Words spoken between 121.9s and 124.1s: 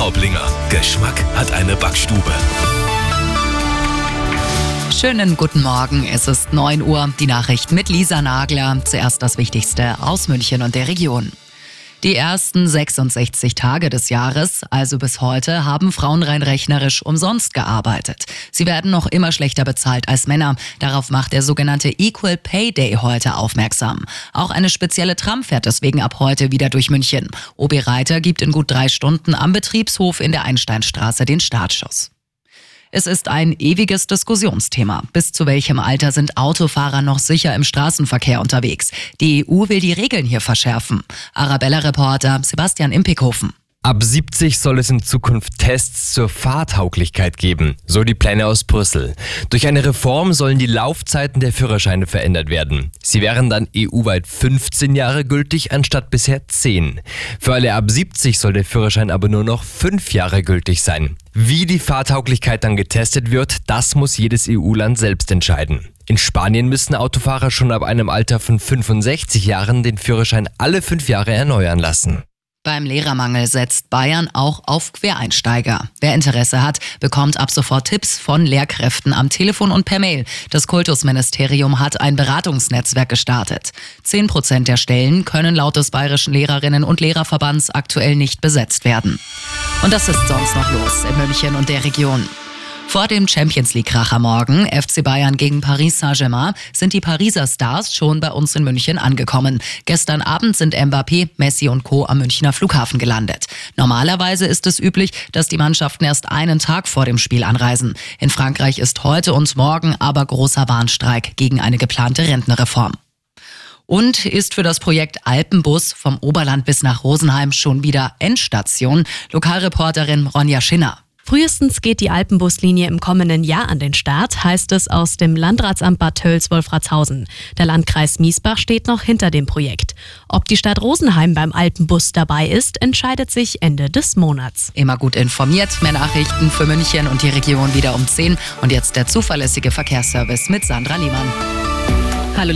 die Alpenbuslinie im kommenden Jahr an den